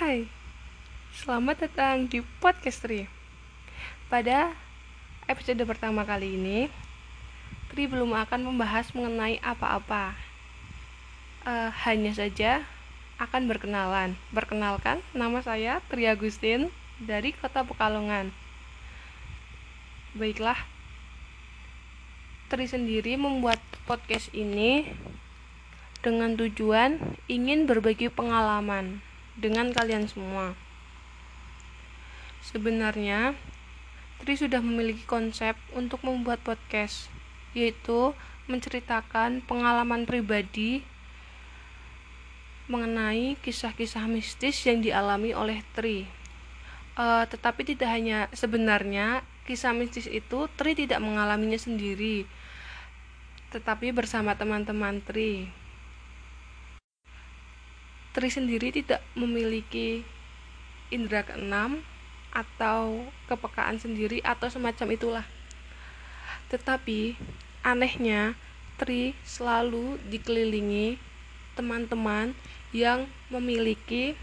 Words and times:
Hai, 0.00 0.24
selamat 1.12 1.68
datang 1.68 2.08
di 2.08 2.24
podcast 2.40 2.80
Tri. 2.80 3.04
Pada 4.08 4.56
episode 5.28 5.60
pertama 5.68 6.08
kali 6.08 6.40
ini, 6.40 6.72
Tri 7.68 7.84
belum 7.84 8.16
akan 8.16 8.48
membahas 8.48 8.88
mengenai 8.96 9.36
apa-apa. 9.44 10.16
Uh, 11.44 11.68
hanya 11.84 12.16
saja 12.16 12.64
akan 13.20 13.44
berkenalan. 13.44 14.16
Perkenalkan, 14.32 15.04
nama 15.12 15.44
saya 15.44 15.84
Tri 15.92 16.08
Agustin 16.08 16.72
dari 16.96 17.36
Kota 17.36 17.60
Pekalongan. 17.60 18.32
Baiklah, 20.16 20.64
Tri 22.48 22.64
sendiri 22.64 23.20
membuat 23.20 23.60
podcast 23.84 24.32
ini 24.32 24.96
dengan 26.00 26.40
tujuan 26.40 27.20
ingin 27.28 27.68
berbagi 27.68 28.08
pengalaman 28.08 29.04
dengan 29.40 29.72
kalian 29.72 30.04
semua. 30.04 30.52
Sebenarnya, 32.44 33.32
Tri 34.20 34.36
sudah 34.36 34.60
memiliki 34.60 35.08
konsep 35.08 35.56
untuk 35.72 36.04
membuat 36.04 36.44
podcast, 36.44 37.08
yaitu 37.56 38.12
menceritakan 38.52 39.40
pengalaman 39.48 40.04
pribadi 40.04 40.84
mengenai 42.70 43.34
kisah-kisah 43.40 44.06
mistis 44.06 44.60
yang 44.68 44.84
dialami 44.84 45.32
oleh 45.32 45.64
Tri. 45.72 46.04
Uh, 47.00 47.24
tetapi 47.26 47.64
tidak 47.64 47.90
hanya 47.90 48.28
sebenarnya 48.36 49.24
kisah 49.48 49.72
mistis 49.72 50.06
itu 50.06 50.46
Tri 50.54 50.76
tidak 50.76 51.00
mengalaminya 51.00 51.58
sendiri, 51.58 52.28
tetapi 53.50 53.90
bersama 53.90 54.36
teman-teman 54.38 55.02
Tri. 55.02 55.59
Tri 58.10 58.26
sendiri 58.26 58.74
tidak 58.74 58.98
memiliki 59.14 60.02
indera 60.90 61.22
keenam 61.22 61.86
atau 62.34 63.06
kepekaan 63.30 63.78
sendiri 63.78 64.18
atau 64.26 64.50
semacam 64.50 64.88
itulah. 64.90 65.26
Tetapi 66.50 67.14
anehnya 67.62 68.34
Tri 68.80 69.14
selalu 69.22 70.00
dikelilingi 70.08 70.96
teman-teman 71.54 72.32
yang 72.72 73.06
memiliki 73.28 74.16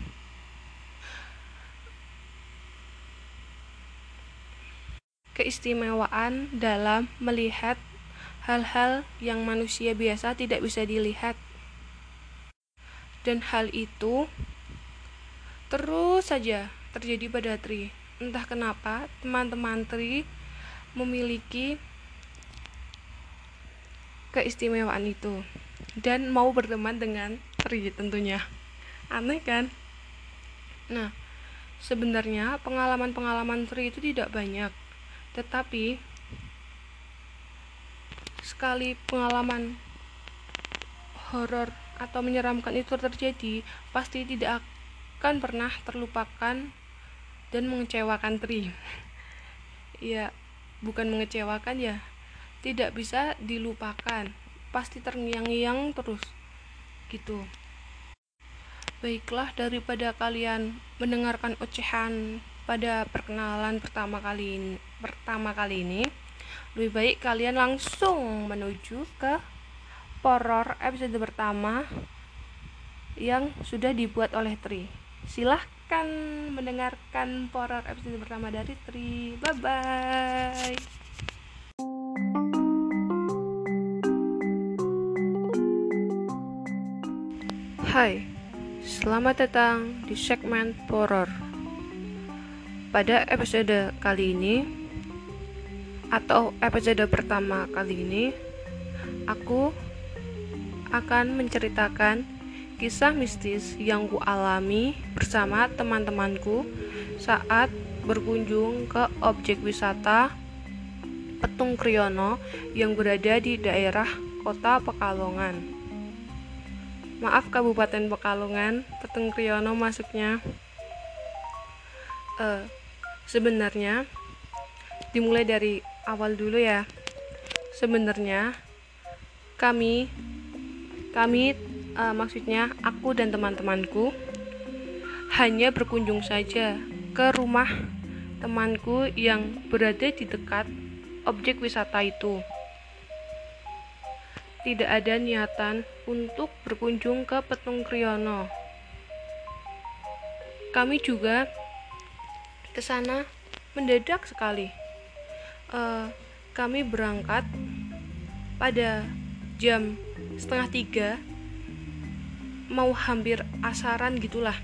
keistimewaan 5.38 6.50
dalam 6.58 7.06
melihat 7.22 7.78
hal-hal 8.50 9.06
yang 9.22 9.46
manusia 9.46 9.94
biasa 9.94 10.34
tidak 10.34 10.66
bisa 10.66 10.82
dilihat 10.82 11.38
dan 13.28 13.44
hal 13.44 13.68
itu 13.76 14.24
terus 15.68 16.32
saja 16.32 16.72
terjadi 16.96 17.28
pada 17.28 17.60
Tri. 17.60 17.92
Entah 18.24 18.48
kenapa 18.48 19.12
teman-teman 19.20 19.84
Tri 19.84 20.24
memiliki 20.96 21.76
keistimewaan 24.32 25.04
itu 25.12 25.44
dan 26.00 26.32
mau 26.32 26.56
berteman 26.56 26.96
dengan 26.96 27.36
Tri 27.60 27.92
tentunya. 27.92 28.40
Aneh 29.12 29.44
kan? 29.44 29.68
Nah, 30.88 31.12
sebenarnya 31.84 32.64
pengalaman-pengalaman 32.64 33.68
Tri 33.68 33.92
itu 33.92 34.00
tidak 34.00 34.32
banyak. 34.32 34.72
Tetapi 35.36 36.00
sekali 38.40 38.96
pengalaman 39.12 39.76
horor 41.28 41.87
atau 41.98 42.22
menyeramkan 42.22 42.74
itu 42.78 42.94
terjadi, 42.96 43.66
pasti 43.90 44.24
tidak 44.24 44.62
akan 45.18 45.42
pernah 45.42 45.74
terlupakan 45.84 46.70
dan 47.50 47.64
mengecewakan 47.66 48.38
Tri. 48.38 48.70
ya, 50.14 50.30
bukan 50.86 51.10
mengecewakan 51.10 51.78
ya, 51.82 51.96
tidak 52.62 52.94
bisa 52.94 53.34
dilupakan, 53.42 54.30
pasti 54.70 55.02
terngiang-ngiang 55.02 55.98
terus. 55.98 56.22
Gitu. 57.10 57.44
Baiklah 59.02 59.54
daripada 59.54 60.14
kalian 60.14 60.82
mendengarkan 60.98 61.54
ocehan 61.62 62.42
pada 62.66 63.06
perkenalan 63.10 63.78
pertama 63.80 64.18
kali 64.20 64.58
ini, 64.60 64.74
pertama 65.00 65.54
kali 65.54 65.86
ini, 65.86 66.02
lebih 66.74 66.92
baik 66.94 67.18
kalian 67.24 67.56
langsung 67.56 68.50
menuju 68.50 69.06
ke 69.18 69.57
horor 70.28 70.76
episode 70.84 71.16
pertama 71.24 71.88
yang 73.16 73.48
sudah 73.64 73.96
dibuat 73.96 74.36
oleh 74.36 74.60
Tri. 74.60 74.84
Silahkan 75.24 76.04
mendengarkan 76.52 77.48
horor 77.56 77.80
episode 77.88 78.20
pertama 78.20 78.52
dari 78.52 78.76
Tri. 78.84 79.40
Bye 79.40 79.56
bye. 79.64 80.76
Hai, 87.88 88.28
selamat 88.84 89.48
datang 89.48 90.04
di 90.12 90.16
segmen 90.20 90.76
horor. 90.92 91.32
Pada 92.92 93.24
episode 93.32 93.96
kali 94.04 94.36
ini 94.36 94.56
atau 96.12 96.52
episode 96.60 97.08
pertama 97.08 97.64
kali 97.72 97.96
ini, 98.04 98.24
aku 99.24 99.87
akan 100.92 101.36
menceritakan 101.38 102.24
kisah 102.78 103.10
mistis 103.12 103.74
yang 103.82 104.06
ku 104.06 104.22
alami 104.22 104.94
bersama 105.18 105.66
teman-temanku 105.74 106.68
saat 107.18 107.74
berkunjung 108.06 108.86
ke 108.88 109.10
objek 109.20 109.60
wisata 109.66 110.32
Petung 111.38 111.78
Kriyono 111.78 112.42
yang 112.74 112.98
berada 112.98 113.38
di 113.38 113.62
daerah 113.62 114.10
kota 114.42 114.82
Pekalongan. 114.82 115.54
Maaf 117.22 117.50
Kabupaten 117.50 118.10
Pekalongan, 118.10 118.86
Petung 119.02 119.30
Kriyono 119.30 119.74
masuknya. 119.78 120.42
Uh, 122.38 122.66
sebenarnya 123.26 124.06
dimulai 125.14 125.46
dari 125.46 125.82
awal 126.06 126.38
dulu 126.38 126.58
ya. 126.58 126.86
Sebenarnya 127.78 128.58
kami 129.58 130.10
kami, 131.16 131.56
uh, 131.96 132.14
maksudnya 132.16 132.72
aku 132.84 133.14
dan 133.16 133.32
teman-temanku, 133.32 134.16
hanya 135.36 135.70
berkunjung 135.76 136.24
saja 136.24 136.80
ke 137.12 137.26
rumah 137.36 137.68
temanku 138.40 139.10
yang 139.18 139.60
berada 139.68 140.08
di 140.14 140.24
dekat 140.24 140.70
objek 141.28 141.60
wisata 141.60 142.06
itu. 142.06 142.40
Tidak 144.64 144.88
ada 144.88 145.16
niatan 145.20 145.88
untuk 146.08 146.52
berkunjung 146.68 147.24
ke 147.24 147.40
Petung 147.44 147.88
Kriyono. 147.88 148.52
Kami 150.76 151.00
juga 151.00 151.48
ke 152.76 152.84
sana 152.84 153.26
mendadak 153.74 154.28
sekali. 154.28 154.70
Uh, 155.72 156.12
kami 156.54 156.82
berangkat 156.82 157.44
pada 158.58 159.06
jam 159.62 159.98
setengah 160.38 160.70
tiga 160.70 161.10
mau 162.70 162.94
hampir 162.94 163.42
asaran 163.66 164.22
gitulah. 164.22 164.56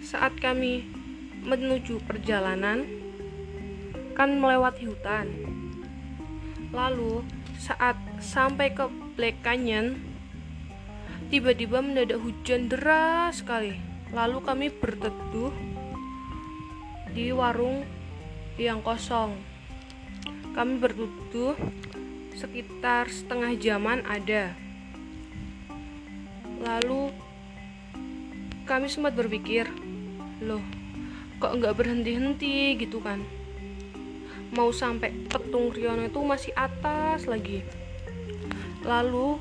Saat 0.00 0.40
kami 0.40 0.88
menuju 1.44 2.00
perjalanan 2.08 2.88
kan 4.16 4.32
melewati 4.40 4.88
hutan. 4.88 5.28
Lalu 6.72 7.20
saat 7.60 8.00
sampai 8.18 8.72
ke 8.72 8.88
Black 9.14 9.44
Canyon 9.44 10.00
tiba-tiba 11.28 11.84
mendadak 11.84 12.16
hujan 12.24 12.72
deras 12.72 13.44
sekali. 13.44 13.76
Lalu 14.08 14.38
kami 14.40 14.66
berteduh 14.72 15.52
di 17.12 17.28
warung 17.28 17.84
yang 18.56 18.80
kosong. 18.80 19.36
Kami 20.56 20.80
berteduh 20.80 21.54
sekitar 22.38 23.10
setengah 23.10 23.58
jaman 23.58 24.06
ada. 24.06 24.54
Lalu 26.62 27.10
kami 28.62 28.86
sempat 28.86 29.18
berpikir, 29.18 29.66
loh 30.38 30.62
kok 31.42 31.54
nggak 31.58 31.74
berhenti-henti 31.74 32.78
gitu 32.78 33.02
kan? 33.02 33.26
Mau 34.54 34.70
sampai 34.70 35.10
petung 35.26 35.74
Riono 35.74 36.06
itu 36.06 36.22
masih 36.22 36.54
atas 36.54 37.26
lagi. 37.26 37.66
Lalu 38.86 39.38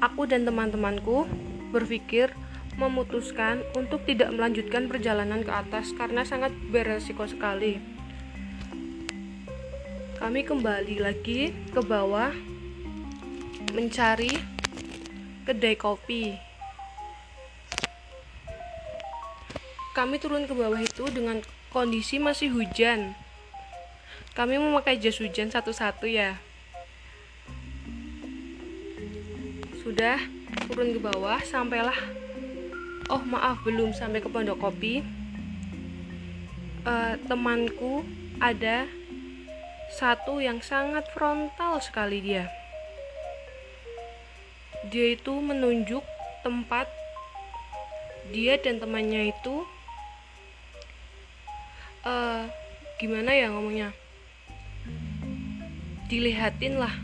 aku 0.00 0.24
dan 0.24 0.48
teman-temanku 0.48 1.28
berpikir 1.68 2.32
memutuskan 2.80 3.60
untuk 3.76 4.04
tidak 4.08 4.32
melanjutkan 4.32 4.88
perjalanan 4.88 5.44
ke 5.44 5.52
atas 5.52 5.92
karena 5.96 6.24
sangat 6.24 6.52
beresiko 6.72 7.24
sekali 7.24 7.95
kami 10.16 10.44
kembali 10.44 11.00
lagi 11.00 11.52
ke 11.70 11.80
bawah 11.84 12.32
mencari 13.72 14.32
kedai 15.44 15.76
kopi. 15.76 16.46
kami 19.96 20.20
turun 20.20 20.44
ke 20.44 20.52
bawah 20.52 20.76
itu 20.76 21.08
dengan 21.08 21.40
kondisi 21.72 22.20
masih 22.20 22.52
hujan. 22.52 23.16
Kami 24.36 24.60
memakai 24.60 25.00
jas 25.00 25.16
hujan 25.16 25.48
satu-satu 25.48 26.04
ya. 26.04 26.36
Sudah 29.80 30.20
turun 30.68 30.92
ke 30.92 31.00
bawah 31.00 31.40
sampailah. 31.40 31.96
Oh 33.08 33.24
maaf 33.24 33.64
belum 33.64 33.96
sampai 33.96 34.20
ke 34.20 34.28
pondok 34.28 34.60
kopi. 34.60 35.00
Uh, 36.84 37.16
temanku 37.24 38.04
ada 38.36 38.84
satu 39.86 40.42
yang 40.42 40.58
sangat 40.58 41.06
frontal 41.14 41.78
sekali 41.78 42.18
dia. 42.18 42.50
Dia 44.90 45.14
itu 45.14 45.34
menunjuk 45.38 46.02
tempat 46.42 46.90
dia 48.34 48.58
dan 48.58 48.82
temannya 48.82 49.30
itu 49.30 49.62
uh, 52.02 52.50
gimana 52.98 53.30
ya 53.34 53.50
ngomongnya? 53.50 53.94
Dilihatin 56.10 56.78
lah. 56.78 56.94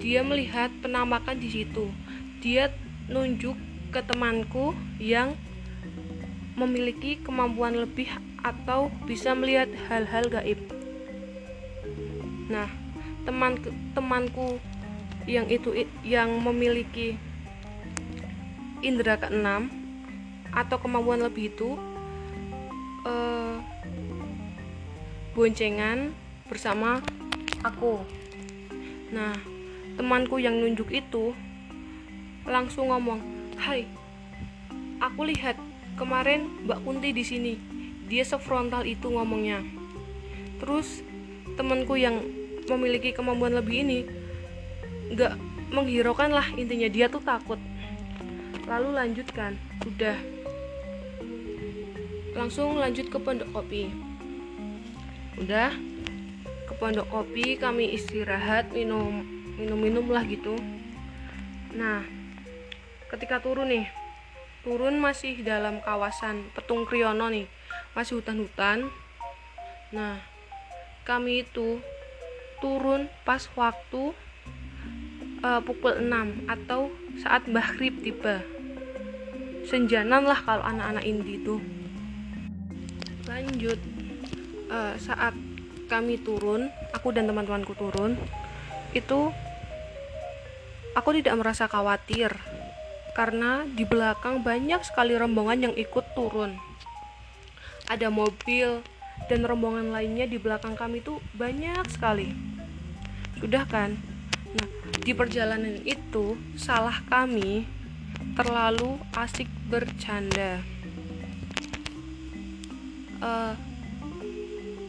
Dia 0.00 0.20
melihat 0.24 0.72
penampakan 0.80 1.40
di 1.40 1.48
situ. 1.48 1.88
Dia 2.40 2.72
nunjuk 3.08 3.56
ke 3.92 4.00
temanku 4.04 4.76
yang 5.00 5.36
memiliki 6.56 7.20
kemampuan 7.20 7.76
lebih 7.76 8.08
atau 8.44 8.92
bisa 9.08 9.32
melihat 9.32 9.72
hal-hal 9.88 10.28
gaib 10.28 10.83
Nah, 12.48 12.68
teman 13.24 13.56
temanku 13.96 14.60
yang 15.24 15.48
itu 15.48 15.72
yang 16.04 16.28
memiliki 16.44 17.16
indera 18.84 19.16
keenam 19.16 19.72
atau 20.52 20.76
kemampuan 20.76 21.24
lebih 21.24 21.50
itu 21.50 21.80
eh, 23.08 23.56
boncengan 25.32 26.12
bersama 26.46 27.00
aku. 27.64 28.04
Nah, 29.10 29.32
temanku 29.96 30.36
yang 30.36 30.60
nunjuk 30.60 30.92
itu 30.92 31.32
langsung 32.44 32.92
ngomong, 32.92 33.24
"Hai, 33.56 33.88
aku 35.00 35.32
lihat 35.32 35.56
kemarin 35.96 36.68
Mbak 36.68 36.80
Kunti 36.84 37.10
di 37.16 37.24
sini. 37.24 37.54
Dia 38.04 38.22
sefrontal 38.22 38.84
itu 38.84 39.08
ngomongnya." 39.08 39.64
Terus 40.60 41.02
temanku 41.54 41.94
yang 41.98 42.20
memiliki 42.68 43.12
kemampuan 43.12 43.54
lebih 43.54 43.84
ini 43.84 43.98
nggak 45.12 45.36
menghiraukan 45.74 46.30
lah 46.32 46.46
intinya 46.54 46.88
dia 46.88 47.06
tuh 47.10 47.20
takut. 47.20 47.60
Lalu 48.64 48.88
lanjutkan 48.96 49.58
udah. 49.84 50.16
Langsung 52.34 52.80
lanjut 52.80 53.06
ke 53.12 53.18
pondok 53.20 53.50
kopi. 53.54 53.92
Udah 55.38 55.70
ke 56.64 56.72
pondok 56.80 57.06
kopi 57.10 57.60
kami 57.60 57.94
istirahat 57.94 58.72
minum 58.72 59.22
minum 59.60 59.78
minum 59.78 60.06
lah 60.10 60.24
gitu. 60.26 60.56
Nah 61.76 62.02
ketika 63.12 63.38
turun 63.38 63.70
nih 63.70 63.86
turun 64.64 64.96
masih 64.96 65.44
dalam 65.44 65.78
kawasan 65.84 66.48
Petung 66.56 66.88
Kriyono 66.88 67.28
nih 67.28 67.46
masih 67.92 68.18
hutan-hutan. 68.18 68.88
Nah 69.92 70.33
kami 71.04 71.44
itu 71.44 71.84
turun 72.64 73.12
pas 73.28 73.44
waktu 73.52 74.16
uh, 75.44 75.60
pukul 75.60 76.00
6 76.00 76.48
atau 76.48 76.88
saat 77.20 77.44
maghrib 77.44 77.92
tiba. 78.00 78.40
Senjanan 79.68 80.24
lah 80.24 80.40
kalau 80.40 80.64
anak-anak 80.64 81.04
indi 81.04 81.36
itu. 81.36 81.60
Lanjut 83.28 83.76
uh, 84.72 84.96
saat 84.96 85.36
kami 85.92 86.16
turun 86.16 86.72
aku 86.96 87.12
dan 87.12 87.28
teman-temanku 87.28 87.76
turun 87.76 88.16
itu 88.96 89.28
aku 90.96 91.10
tidak 91.20 91.36
merasa 91.36 91.68
khawatir 91.68 92.32
karena 93.12 93.68
di 93.68 93.84
belakang 93.84 94.40
banyak 94.40 94.80
sekali 94.80 95.12
rombongan 95.14 95.70
yang 95.70 95.74
ikut 95.76 96.16
turun. 96.16 96.56
Ada 97.84 98.08
mobil 98.08 98.80
dan 99.28 99.40
rombongan 99.44 99.88
lainnya 99.88 100.28
di 100.28 100.36
belakang 100.36 100.76
kami 100.76 101.00
itu 101.00 101.16
banyak 101.36 101.84
sekali. 101.88 102.32
Sudah 103.40 103.64
kan? 103.64 103.96
Nah, 104.54 104.68
di 105.00 105.12
perjalanan 105.16 105.80
itu 105.84 106.36
salah 106.54 107.00
kami 107.08 107.64
terlalu 108.36 109.00
asik 109.16 109.48
bercanda. 109.68 110.60
Uh, 113.24 113.56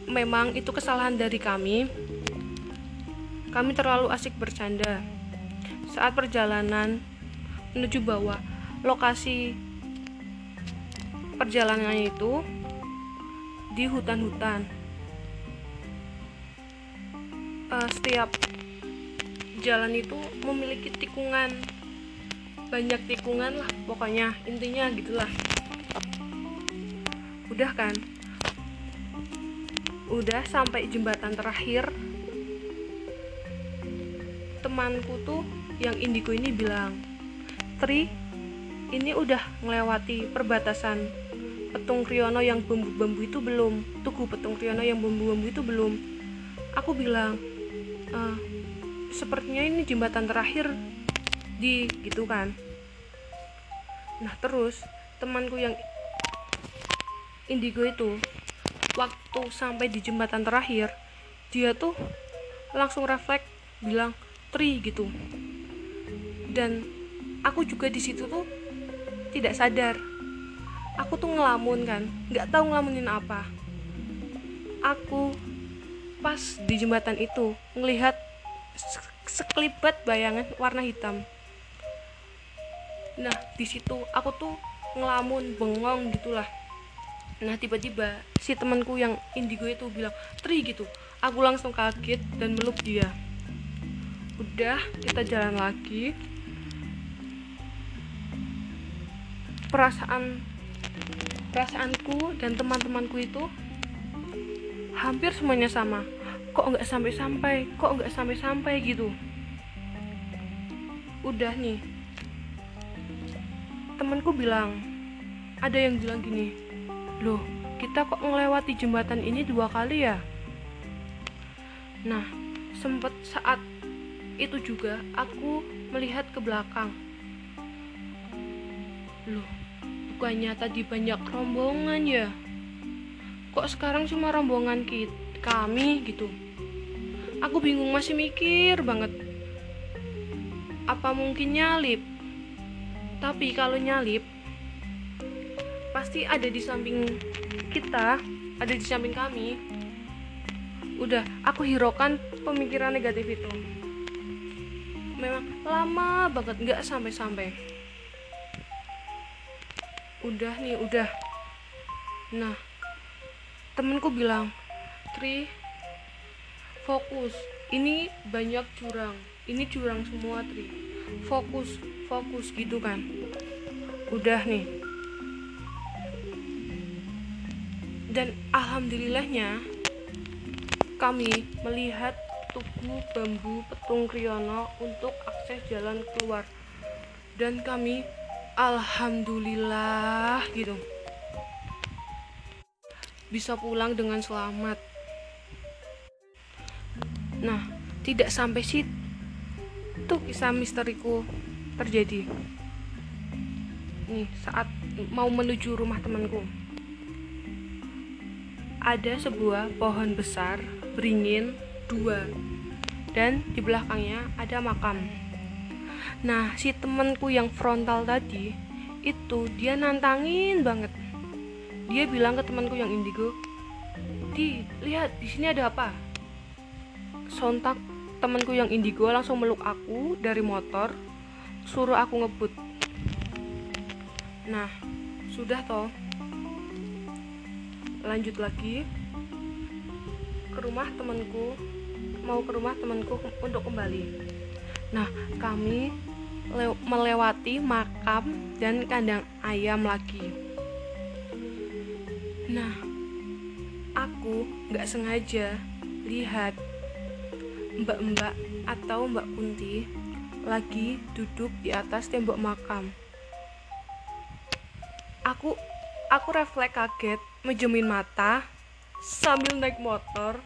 memang 0.06 0.52
itu 0.52 0.68
kesalahan 0.70 1.16
dari 1.16 1.40
kami. 1.40 1.88
Kami 3.50 3.72
terlalu 3.72 4.12
asik 4.12 4.36
bercanda. 4.36 5.00
Saat 5.88 6.12
perjalanan 6.12 7.00
menuju 7.72 8.04
bawah 8.04 8.36
lokasi 8.84 9.56
perjalanannya 11.36 12.08
itu 12.12 12.40
di 13.76 13.84
hutan-hutan. 13.84 14.64
Uh, 17.68 17.88
setiap 17.92 18.32
jalan 19.60 19.92
itu 19.92 20.16
memiliki 20.48 20.88
tikungan, 20.88 21.52
banyak 22.72 23.04
tikungan 23.04 23.60
lah 23.60 23.68
pokoknya 23.84 24.32
intinya 24.48 24.88
gitulah. 24.96 25.28
Udah 27.52 27.70
kan? 27.76 27.92
Udah 30.08 30.40
sampai 30.48 30.88
jembatan 30.88 31.36
terakhir. 31.36 31.92
Temanku 34.64 35.20
tuh 35.28 35.44
yang 35.84 36.00
indigo 36.00 36.32
ini 36.32 36.48
bilang, 36.48 36.96
Tri, 37.76 38.08
ini 38.88 39.12
udah 39.12 39.60
melewati 39.60 40.32
perbatasan 40.32 41.25
petung 41.76 42.08
Kriyono 42.08 42.40
yang 42.40 42.64
bambu-bambu 42.64 43.20
itu 43.20 43.36
belum. 43.44 43.84
Tugu 44.00 44.24
petung 44.24 44.56
Kriyono 44.56 44.80
yang 44.80 44.96
bambu-bambu 44.96 45.44
itu 45.44 45.60
belum. 45.60 45.92
Aku 46.72 46.96
bilang 46.96 47.36
e, 48.08 48.20
sepertinya 49.12 49.60
ini 49.60 49.84
jembatan 49.84 50.24
terakhir 50.24 50.72
di 51.60 51.84
gitu 52.00 52.24
kan. 52.24 52.56
Nah 54.24 54.32
terus 54.40 54.80
temanku 55.20 55.60
yang 55.60 55.76
indigo 57.52 57.84
itu 57.84 58.16
waktu 58.96 59.42
sampai 59.52 59.92
di 59.92 60.00
jembatan 60.00 60.48
terakhir 60.48 60.88
dia 61.52 61.76
tuh 61.76 61.92
langsung 62.72 63.04
refleks 63.04 63.44
bilang 63.84 64.16
tri 64.48 64.80
gitu. 64.80 65.12
Dan 66.48 66.88
aku 67.44 67.68
juga 67.68 67.92
di 67.92 68.00
situ 68.00 68.24
tuh 68.24 68.48
tidak 69.36 69.52
sadar 69.52 70.15
aku 70.96 71.20
tuh 71.20 71.30
ngelamun 71.32 71.84
kan 71.84 72.02
nggak 72.32 72.48
tahu 72.48 72.72
ngelamunin 72.72 73.08
apa. 73.08 73.44
Aku 74.80 75.36
pas 76.24 76.40
di 76.64 76.74
jembatan 76.80 77.20
itu 77.20 77.52
ngelihat 77.76 78.16
sekelibat 79.28 80.02
bayangan 80.08 80.48
warna 80.56 80.82
hitam. 80.82 81.22
Nah 83.20 83.36
di 83.56 83.64
situ 83.68 83.96
aku 84.12 84.30
tuh 84.36 84.54
ngelamun 84.96 85.56
bengong 85.60 86.12
gitulah. 86.16 86.48
Nah 87.44 87.56
tiba-tiba 87.60 88.16
si 88.40 88.56
temanku 88.56 88.96
yang 88.96 89.20
indigo 89.36 89.68
itu 89.68 89.92
bilang 89.92 90.12
tri 90.40 90.64
gitu. 90.64 90.88
Aku 91.20 91.44
langsung 91.44 91.72
kaget 91.72 92.20
dan 92.40 92.56
meluk 92.56 92.80
dia. 92.80 93.08
Udah 94.40 94.80
kita 95.04 95.20
jalan 95.24 95.56
lagi. 95.60 96.16
Perasaan 99.68 100.55
perasaanku 101.56 102.36
dan 102.36 102.52
teman-temanku 102.52 103.16
itu 103.16 103.48
hampir 104.92 105.32
semuanya 105.32 105.72
sama. 105.72 106.04
Kok 106.52 106.76
nggak 106.76 106.84
sampai-sampai? 106.84 107.64
Kok 107.80 107.96
nggak 107.96 108.12
sampai-sampai 108.12 108.84
gitu? 108.84 109.08
Udah 111.24 111.56
nih. 111.56 111.80
Temanku 113.96 114.36
bilang 114.36 114.76
ada 115.64 115.80
yang 115.80 115.96
bilang 115.96 116.20
gini 116.20 116.52
loh 117.24 117.40
kita 117.80 118.04
kok 118.04 118.20
melewati 118.20 118.76
jembatan 118.76 119.24
ini 119.24 119.40
dua 119.40 119.72
kali 119.72 120.04
ya? 120.04 120.20
Nah 122.04 122.28
sempet 122.76 123.16
saat 123.24 123.56
itu 124.36 124.60
juga 124.60 125.00
aku 125.16 125.64
melihat 125.96 126.28
ke 126.36 126.38
belakang. 126.44 126.92
Loh 129.24 129.55
bukannya 130.16 130.56
tadi 130.56 130.80
banyak 130.80 131.28
rombongan 131.28 132.02
ya. 132.08 132.32
Kok 133.52 133.68
sekarang 133.68 134.08
cuma 134.08 134.32
rombongan 134.32 134.88
kita, 134.88 135.12
kami 135.44 136.00
gitu? 136.08 136.32
Aku 137.44 137.60
bingung 137.60 137.92
masih 137.92 138.16
mikir 138.16 138.80
banget. 138.80 139.12
Apa 140.88 141.12
mungkin 141.12 141.52
nyalip? 141.52 142.00
Tapi 143.20 143.52
kalau 143.52 143.76
nyalip 143.76 144.24
pasti 145.92 146.24
ada 146.24 146.48
di 146.48 146.64
samping 146.64 147.04
kita 147.68 148.16
ada 148.56 148.72
di 148.72 148.80
samping 148.80 149.12
kami. 149.12 149.60
Udah 150.96 151.28
aku 151.44 151.68
hiraukan 151.68 152.16
pemikiran 152.40 152.96
negatif 152.96 153.36
itu. 153.36 153.52
Memang 155.20 155.44
lama 155.60 156.32
banget 156.32 156.56
nggak 156.64 156.80
sampai-sampai 156.80 157.75
udah 160.26 160.54
nih 160.58 160.74
udah. 160.82 161.08
Nah 162.34 162.58
temenku 163.78 164.10
bilang 164.10 164.50
Tri 165.14 165.46
fokus. 166.82 167.32
Ini 167.70 168.10
banyak 168.30 168.66
jurang 168.78 169.14
ini 169.46 169.62
jurang 169.70 170.02
semua 170.02 170.42
Tri. 170.42 170.66
Fokus 171.30 171.78
fokus 172.10 172.50
gitu 172.50 172.82
kan. 172.82 172.98
Udah 174.10 174.42
nih. 174.42 174.66
Dan 178.10 178.34
alhamdulillahnya 178.50 179.62
kami 180.98 181.46
melihat 181.62 182.16
tugu 182.50 182.98
bambu 183.12 183.60
petung 183.68 184.08
Kriyono 184.08 184.72
untuk 184.82 185.12
akses 185.28 185.62
jalan 185.70 186.02
keluar. 186.16 186.42
Dan 187.36 187.60
kami 187.62 188.02
alhamdulillah 188.56 190.40
gitu. 190.56 190.72
Bisa 193.28 193.52
pulang 193.60 193.92
dengan 193.92 194.24
selamat. 194.24 194.80
Nah 197.44 197.68
tidak 198.00 198.32
sampai 198.32 198.64
situ 198.64 198.88
kisah 200.08 200.56
misteriku 200.56 201.20
terjadi. 201.76 202.24
Nih 204.08 204.24
saat 204.40 204.64
mau 205.12 205.28
menuju 205.28 205.76
rumah 205.76 206.00
temanku. 206.00 206.40
Ada 208.80 209.20
sebuah 209.28 209.76
pohon 209.76 210.16
besar 210.16 210.64
beringin 210.96 211.52
dua. 211.92 212.24
Dan 213.12 213.44
di 213.52 213.60
belakangnya 213.64 214.28
ada 214.36 214.60
makam 214.60 215.25
nah 216.26 216.58
si 216.58 216.74
temenku 216.74 217.30
yang 217.30 217.46
frontal 217.54 218.02
tadi 218.02 218.50
itu 219.06 219.46
dia 219.54 219.78
nantangin 219.78 220.66
banget. 220.66 220.90
Dia 221.86 222.10
bilang 222.10 222.34
ke 222.34 222.42
temanku 222.42 222.74
yang 222.74 222.90
indigo 222.90 223.30
di 224.34 224.66
lihat 224.82 225.14
di 225.22 225.30
sini 225.30 225.54
ada 225.54 225.70
apa? 225.70 225.94
Sontak 227.30 227.78
temanku 228.18 228.50
yang 228.50 228.66
indigo 228.74 229.06
langsung 229.06 229.38
meluk 229.38 229.62
aku 229.62 230.18
dari 230.18 230.42
motor 230.42 230.90
suruh 231.62 231.94
aku 231.94 232.26
ngebut. 232.26 232.52
Nah 234.50 234.66
sudah 235.30 235.62
toh. 235.62 235.86
Lanjut 238.02 238.34
lagi 238.42 238.82
ke 240.50 240.58
rumah 240.58 240.90
temanku 240.98 241.54
mau 242.26 242.42
ke 242.42 242.50
rumah 242.50 242.74
temanku 242.74 243.14
untuk 243.22 243.62
kembali. 243.62 244.04
Nah 244.90 245.06
kami 245.38 245.94
melewati 246.86 247.58
makam 247.58 248.54
dan 248.56 248.86
kandang 248.86 249.24
ayam 249.42 249.82
lagi. 249.82 250.32
Nah 252.46 252.72
aku 253.96 254.46
nggak 254.70 254.86
sengaja 254.86 255.58
lihat 256.06 256.54
mbak-mbak 257.82 258.34
atau 258.64 259.10
mbak 259.10 259.26
Kunti 259.34 259.84
lagi 260.46 261.02
duduk 261.12 261.50
di 261.60 261.74
atas 261.74 262.06
tembok 262.06 262.38
makam. 262.38 262.94
Aku 265.26 265.58
aku 266.06 266.28
refleks 266.30 266.70
kaget 266.70 267.18
menjemin 267.42 267.84
mata 267.84 268.46
sambil 269.02 269.58
naik 269.58 269.82
motor. 269.82 270.38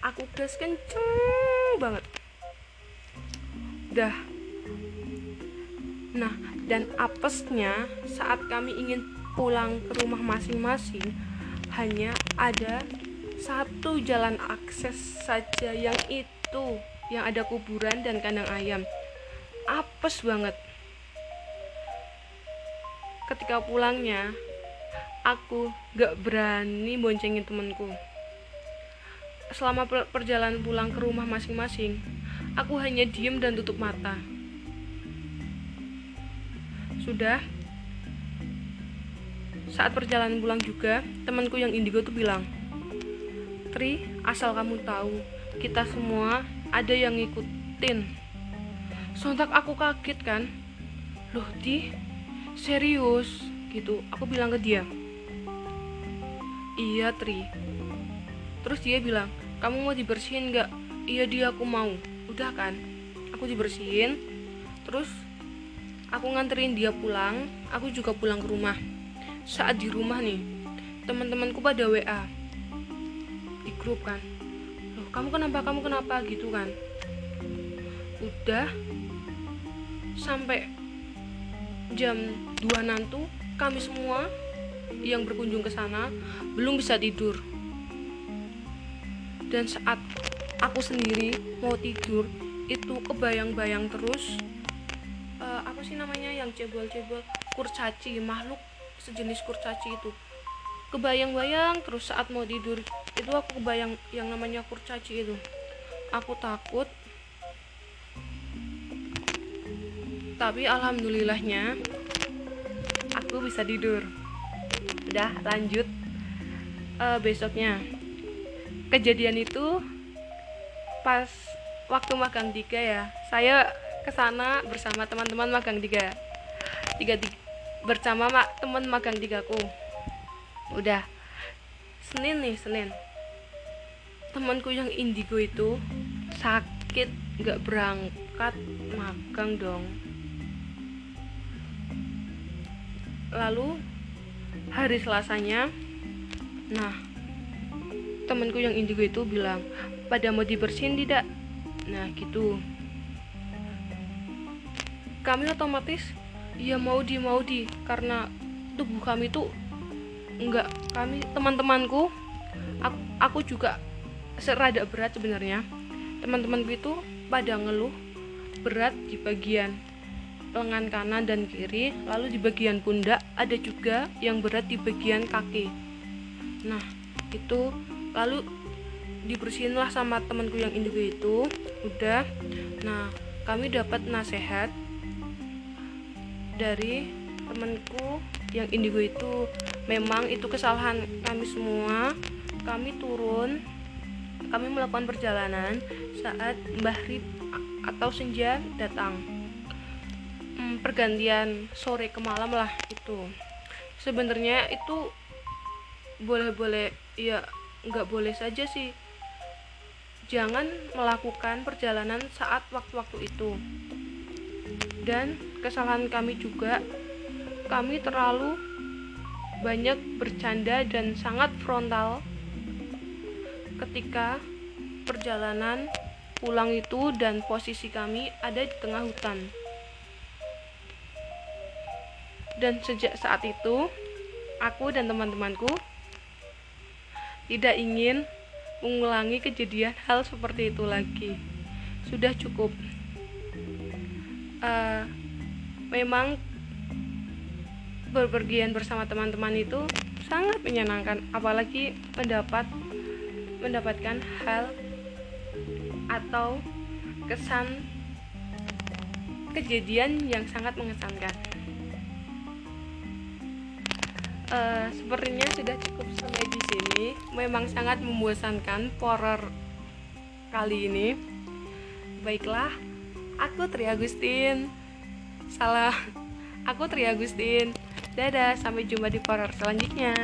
Aku 0.00 0.24
gas 0.32 0.56
kenceng 0.56 1.80
banget. 1.80 2.04
Dah 3.92 4.33
nah 6.14 6.30
dan 6.70 6.86
apesnya 6.94 7.90
saat 8.06 8.38
kami 8.46 8.70
ingin 8.70 9.02
pulang 9.34 9.82
ke 9.90 9.98
rumah 9.98 10.22
masing-masing 10.22 11.02
hanya 11.74 12.14
ada 12.38 12.86
satu 13.34 13.98
jalan 13.98 14.38
akses 14.46 15.18
saja 15.26 15.74
yang 15.74 15.98
itu 16.06 16.78
yang 17.12 17.26
ada 17.26 17.44
kuburan 17.44 18.00
dan 18.00 18.22
kandang 18.22 18.48
ayam. 18.48 18.82
Apes 19.68 20.24
banget. 20.24 20.56
Ketika 23.28 23.60
pulangnya 23.64 24.32
aku 25.24 25.72
gak 25.96 26.16
berani 26.20 26.96
boncengin 26.96 27.44
temanku. 27.44 27.90
Selama 29.52 29.84
perjalanan 30.08 30.64
pulang 30.64 30.88
ke 30.94 30.98
rumah 31.04 31.28
masing-masing 31.28 32.00
aku 32.54 32.80
hanya 32.80 33.04
diem 33.04 33.42
dan 33.42 33.58
tutup 33.58 33.76
mata 33.76 34.16
sudah. 37.04 37.38
Saat 39.68 39.92
perjalanan 39.92 40.40
pulang 40.40 40.58
juga 40.58 41.04
temanku 41.28 41.60
yang 41.60 41.74
indigo 41.74 42.00
tuh 42.00 42.14
bilang 42.14 42.46
Tri 43.74 44.06
asal 44.22 44.54
kamu 44.54 44.86
tahu 44.86 45.18
kita 45.58 45.84
semua 45.90 46.46
ada 46.72 46.94
yang 46.94 47.14
ngikutin. 47.14 48.06
Sontak 49.14 49.50
aku 49.52 49.76
kaget 49.76 50.18
kan? 50.24 50.42
Loh 51.36 51.46
di 51.62 51.92
serius? 52.56 53.44
Gitu. 53.74 54.00
Aku 54.14 54.24
bilang 54.24 54.54
ke 54.54 54.58
dia 54.62 54.86
iya 56.78 57.14
Tri. 57.14 57.42
Terus 58.66 58.80
dia 58.82 58.98
bilang 58.98 59.30
kamu 59.62 59.76
mau 59.80 59.94
dibersihin 59.94 60.50
nggak? 60.50 60.68
Iya 61.06 61.24
dia 61.28 61.44
aku 61.52 61.64
mau. 61.64 61.90
Udah 62.30 62.50
kan? 62.54 62.74
Aku 63.36 63.46
dibersihin. 63.46 64.18
Terus 64.84 65.08
aku 66.14 66.30
nganterin 66.30 66.78
dia 66.78 66.94
pulang 66.94 67.50
aku 67.74 67.90
juga 67.90 68.14
pulang 68.14 68.38
ke 68.38 68.46
rumah. 68.46 68.78
Saat 69.42 69.82
di 69.82 69.90
rumah 69.90 70.22
nih 70.22 70.38
teman-temanku 71.10 71.58
pada 71.58 71.90
WA 71.90 72.22
di 73.66 73.72
grup 73.82 73.98
kan. 74.06 74.22
Loh 74.94 75.10
kamu 75.10 75.28
kenapa 75.34 75.58
kamu 75.66 75.80
kenapa? 75.82 76.22
Gitu 76.22 76.54
kan. 76.54 76.70
Udah 78.22 78.70
sampai 80.14 80.70
jam 81.98 82.14
2 82.62 82.70
nanti 82.86 83.18
kami 83.58 83.82
semua 83.82 84.30
yang 85.02 85.26
berkunjung 85.26 85.66
ke 85.66 85.70
sana 85.74 86.14
belum 86.54 86.78
bisa 86.78 86.94
tidur. 86.94 87.42
Dan 89.50 89.66
saat 89.66 89.98
aku 90.62 90.80
sendiri 90.80 91.36
mau 91.62 91.78
tidur, 91.78 92.26
itu 92.66 92.94
kebayang-bayang 93.04 93.92
terus 93.92 94.40
sih 95.84 96.00
namanya 96.00 96.32
yang 96.32 96.48
cebol-cebol 96.56 97.20
kurcaci, 97.52 98.16
makhluk 98.24 98.56
sejenis 98.96 99.44
kurcaci 99.44 99.92
itu. 99.92 100.10
Kebayang-bayang 100.88 101.84
terus 101.84 102.08
saat 102.08 102.32
mau 102.32 102.48
tidur, 102.48 102.80
itu 103.14 103.30
aku 103.30 103.60
kebayang 103.60 104.00
yang 104.16 104.32
namanya 104.32 104.64
kurcaci 104.64 105.28
itu. 105.28 105.36
Aku 106.08 106.32
takut. 106.40 106.88
Tapi 110.40 110.64
alhamdulillahnya 110.64 111.78
aku 113.14 113.44
bisa 113.44 113.60
tidur. 113.62 114.00
Udah 115.12 115.30
lanjut. 115.44 115.86
Uh, 116.94 117.18
besoknya. 117.18 117.82
Kejadian 118.88 119.42
itu 119.42 119.82
pas 121.02 121.26
waktu 121.90 122.14
magang 122.14 122.54
tiga 122.54 122.78
ya. 122.78 123.02
Saya 123.28 123.74
ke 124.04 124.12
sana 124.12 124.60
bersama 124.68 125.08
teman-teman 125.08 125.48
magang 125.48 125.80
tiga. 125.80 126.12
Tiga, 127.00 127.16
tiga 127.16 127.44
bersama 127.84 128.32
mak 128.32 128.48
teman 128.64 128.88
magang 128.88 129.16
tigaku. 129.20 129.60
Udah. 130.72 131.04
Senin 132.00 132.40
nih 132.40 132.56
Senin. 132.56 132.88
Temanku 134.32 134.72
yang 134.72 134.88
indigo 134.88 135.36
itu 135.36 135.76
sakit 136.40 137.08
nggak 137.40 137.60
berangkat 137.60 138.56
magang 138.96 139.60
dong. 139.60 139.84
Lalu 143.32 143.80
hari 144.72 144.98
Selasanya 144.98 145.68
nah 146.72 146.96
temanku 148.24 148.56
yang 148.56 148.72
indigo 148.72 149.04
itu 149.04 149.20
bilang 149.28 149.60
pada 150.08 150.32
mau 150.32 150.46
dibersihin 150.46 150.96
tidak? 150.96 151.28
Nah 151.84 152.08
gitu 152.16 152.56
kami 155.24 155.48
otomatis 155.48 156.12
ya 156.60 156.76
mau 156.76 157.00
di 157.00 157.16
mau 157.16 157.40
di. 157.40 157.64
Karena 157.88 158.28
tubuh 158.76 159.00
kami 159.00 159.32
tuh 159.32 159.48
enggak 160.36 160.68
kami 160.92 161.24
teman-temanku 161.32 162.12
aku, 162.84 162.98
aku 163.18 163.38
juga 163.42 163.80
serada 164.36 164.84
berat 164.84 165.16
sebenarnya. 165.16 165.64
Teman-temanku 166.20 166.70
itu 166.76 166.92
pada 167.32 167.56
ngeluh 167.56 167.90
berat 168.60 168.92
di 169.08 169.16
bagian 169.16 169.74
lengan 170.54 170.86
kanan 170.86 171.26
dan 171.26 171.50
kiri 171.50 171.90
lalu 172.06 172.30
di 172.30 172.38
bagian 172.38 172.78
pundak 172.78 173.18
ada 173.34 173.58
juga 173.58 174.06
yang 174.22 174.38
berat 174.38 174.70
di 174.70 174.78
bagian 174.78 175.26
kaki. 175.26 175.66
Nah 176.62 176.80
itu 177.34 177.74
lalu 178.14 178.46
dibersihin 179.26 179.74
lah 179.74 179.90
sama 179.90 180.22
temanku 180.22 180.60
yang 180.60 180.70
indigo 180.70 181.00
itu 181.00 181.36
udah. 181.82 182.22
Nah 182.86 183.10
kami 183.44 183.68
dapat 183.68 184.06
nasihat 184.06 184.70
dari 186.56 187.10
temanku 187.46 188.22
yang 188.54 188.68
indigo 188.70 188.98
itu. 189.02 189.48
Memang 189.90 190.30
itu 190.30 190.46
kesalahan 190.48 191.02
kami 191.26 191.44
semua. 191.44 192.14
Kami 192.64 192.96
turun 192.96 193.74
kami 194.54 194.70
melakukan 194.70 195.10
perjalanan 195.10 195.82
saat 196.22 196.54
Mbah 196.78 196.98
Rib 197.10 197.26
atau 197.90 198.14
senja 198.14 198.62
datang. 198.78 199.18
Hmm, 200.54 200.78
pergantian 200.78 201.66
sore 201.74 202.06
ke 202.14 202.22
malam 202.22 202.54
lah 202.54 202.70
itu. 202.86 203.26
Sebenarnya 203.98 204.70
itu 204.70 205.10
boleh-boleh 206.22 206.94
ya 207.18 207.42
nggak 207.82 208.06
boleh 208.06 208.30
saja 208.30 208.62
sih. 208.70 208.94
Jangan 210.30 210.70
melakukan 210.94 211.66
perjalanan 211.66 212.22
saat 212.38 212.62
waktu-waktu 212.70 213.26
itu. 213.26 213.58
Dan 215.02 215.36
kesalahan 215.64 216.12
kami 216.12 216.36
juga 216.36 216.84
kami 217.72 217.96
terlalu 218.04 218.60
banyak 219.64 220.20
bercanda 220.20 220.84
dan 220.84 221.16
sangat 221.16 221.48
frontal 221.64 222.20
ketika 223.80 224.36
perjalanan 225.08 225.88
pulang 226.36 226.68
itu 226.76 227.16
dan 227.16 227.40
posisi 227.48 227.88
kami 227.88 228.28
ada 228.44 228.60
di 228.60 228.74
tengah 228.84 229.08
hutan. 229.08 229.48
Dan 232.60 232.84
sejak 232.84 233.16
saat 233.16 233.40
itu, 233.42 233.88
aku 234.60 234.92
dan 234.92 235.08
teman-temanku 235.08 235.66
tidak 237.48 237.74
ingin 237.80 238.28
mengulangi 238.84 239.40
kejadian 239.40 239.96
hal 240.04 240.22
seperti 240.28 240.68
itu 240.68 240.84
lagi. 240.84 241.40
Sudah 242.12 242.36
cukup. 242.36 242.70
Uh, 244.60 245.23
memang 245.92 246.40
berpergian 248.14 248.70
bersama 248.70 249.04
teman-teman 249.10 249.58
itu 249.58 249.82
sangat 250.30 250.62
menyenangkan, 250.62 251.20
apalagi 251.34 251.98
mendapat 252.14 252.64
mendapatkan 253.58 254.20
hal 254.44 254.70
atau 256.12 256.60
kesan 257.26 257.80
kejadian 259.56 260.20
yang 260.28 260.44
sangat 260.50 260.76
mengesankan. 260.76 261.32
Uh, 264.52 264.86
sepertinya 264.92 265.46
sudah 265.56 265.76
cukup 265.80 266.06
sampai 266.20 266.44
di 266.46 266.60
sini. 266.68 267.06
Memang 267.34 267.66
sangat 267.66 267.98
membosankan 268.04 268.92
horror 269.00 269.50
kali 270.52 270.86
ini. 270.86 271.08
Baiklah, 272.22 272.70
aku 273.40 273.66
Tri 273.72 273.88
Agustin. 273.88 274.83
Salah, 275.54 275.94
aku 276.66 276.90
Tri 276.90 277.06
Agustin. 277.06 277.70
Dadah, 278.18 278.58
sampai 278.58 278.90
jumpa 278.90 279.06
di 279.06 279.22
horror 279.22 279.54
selanjutnya. 279.54 280.14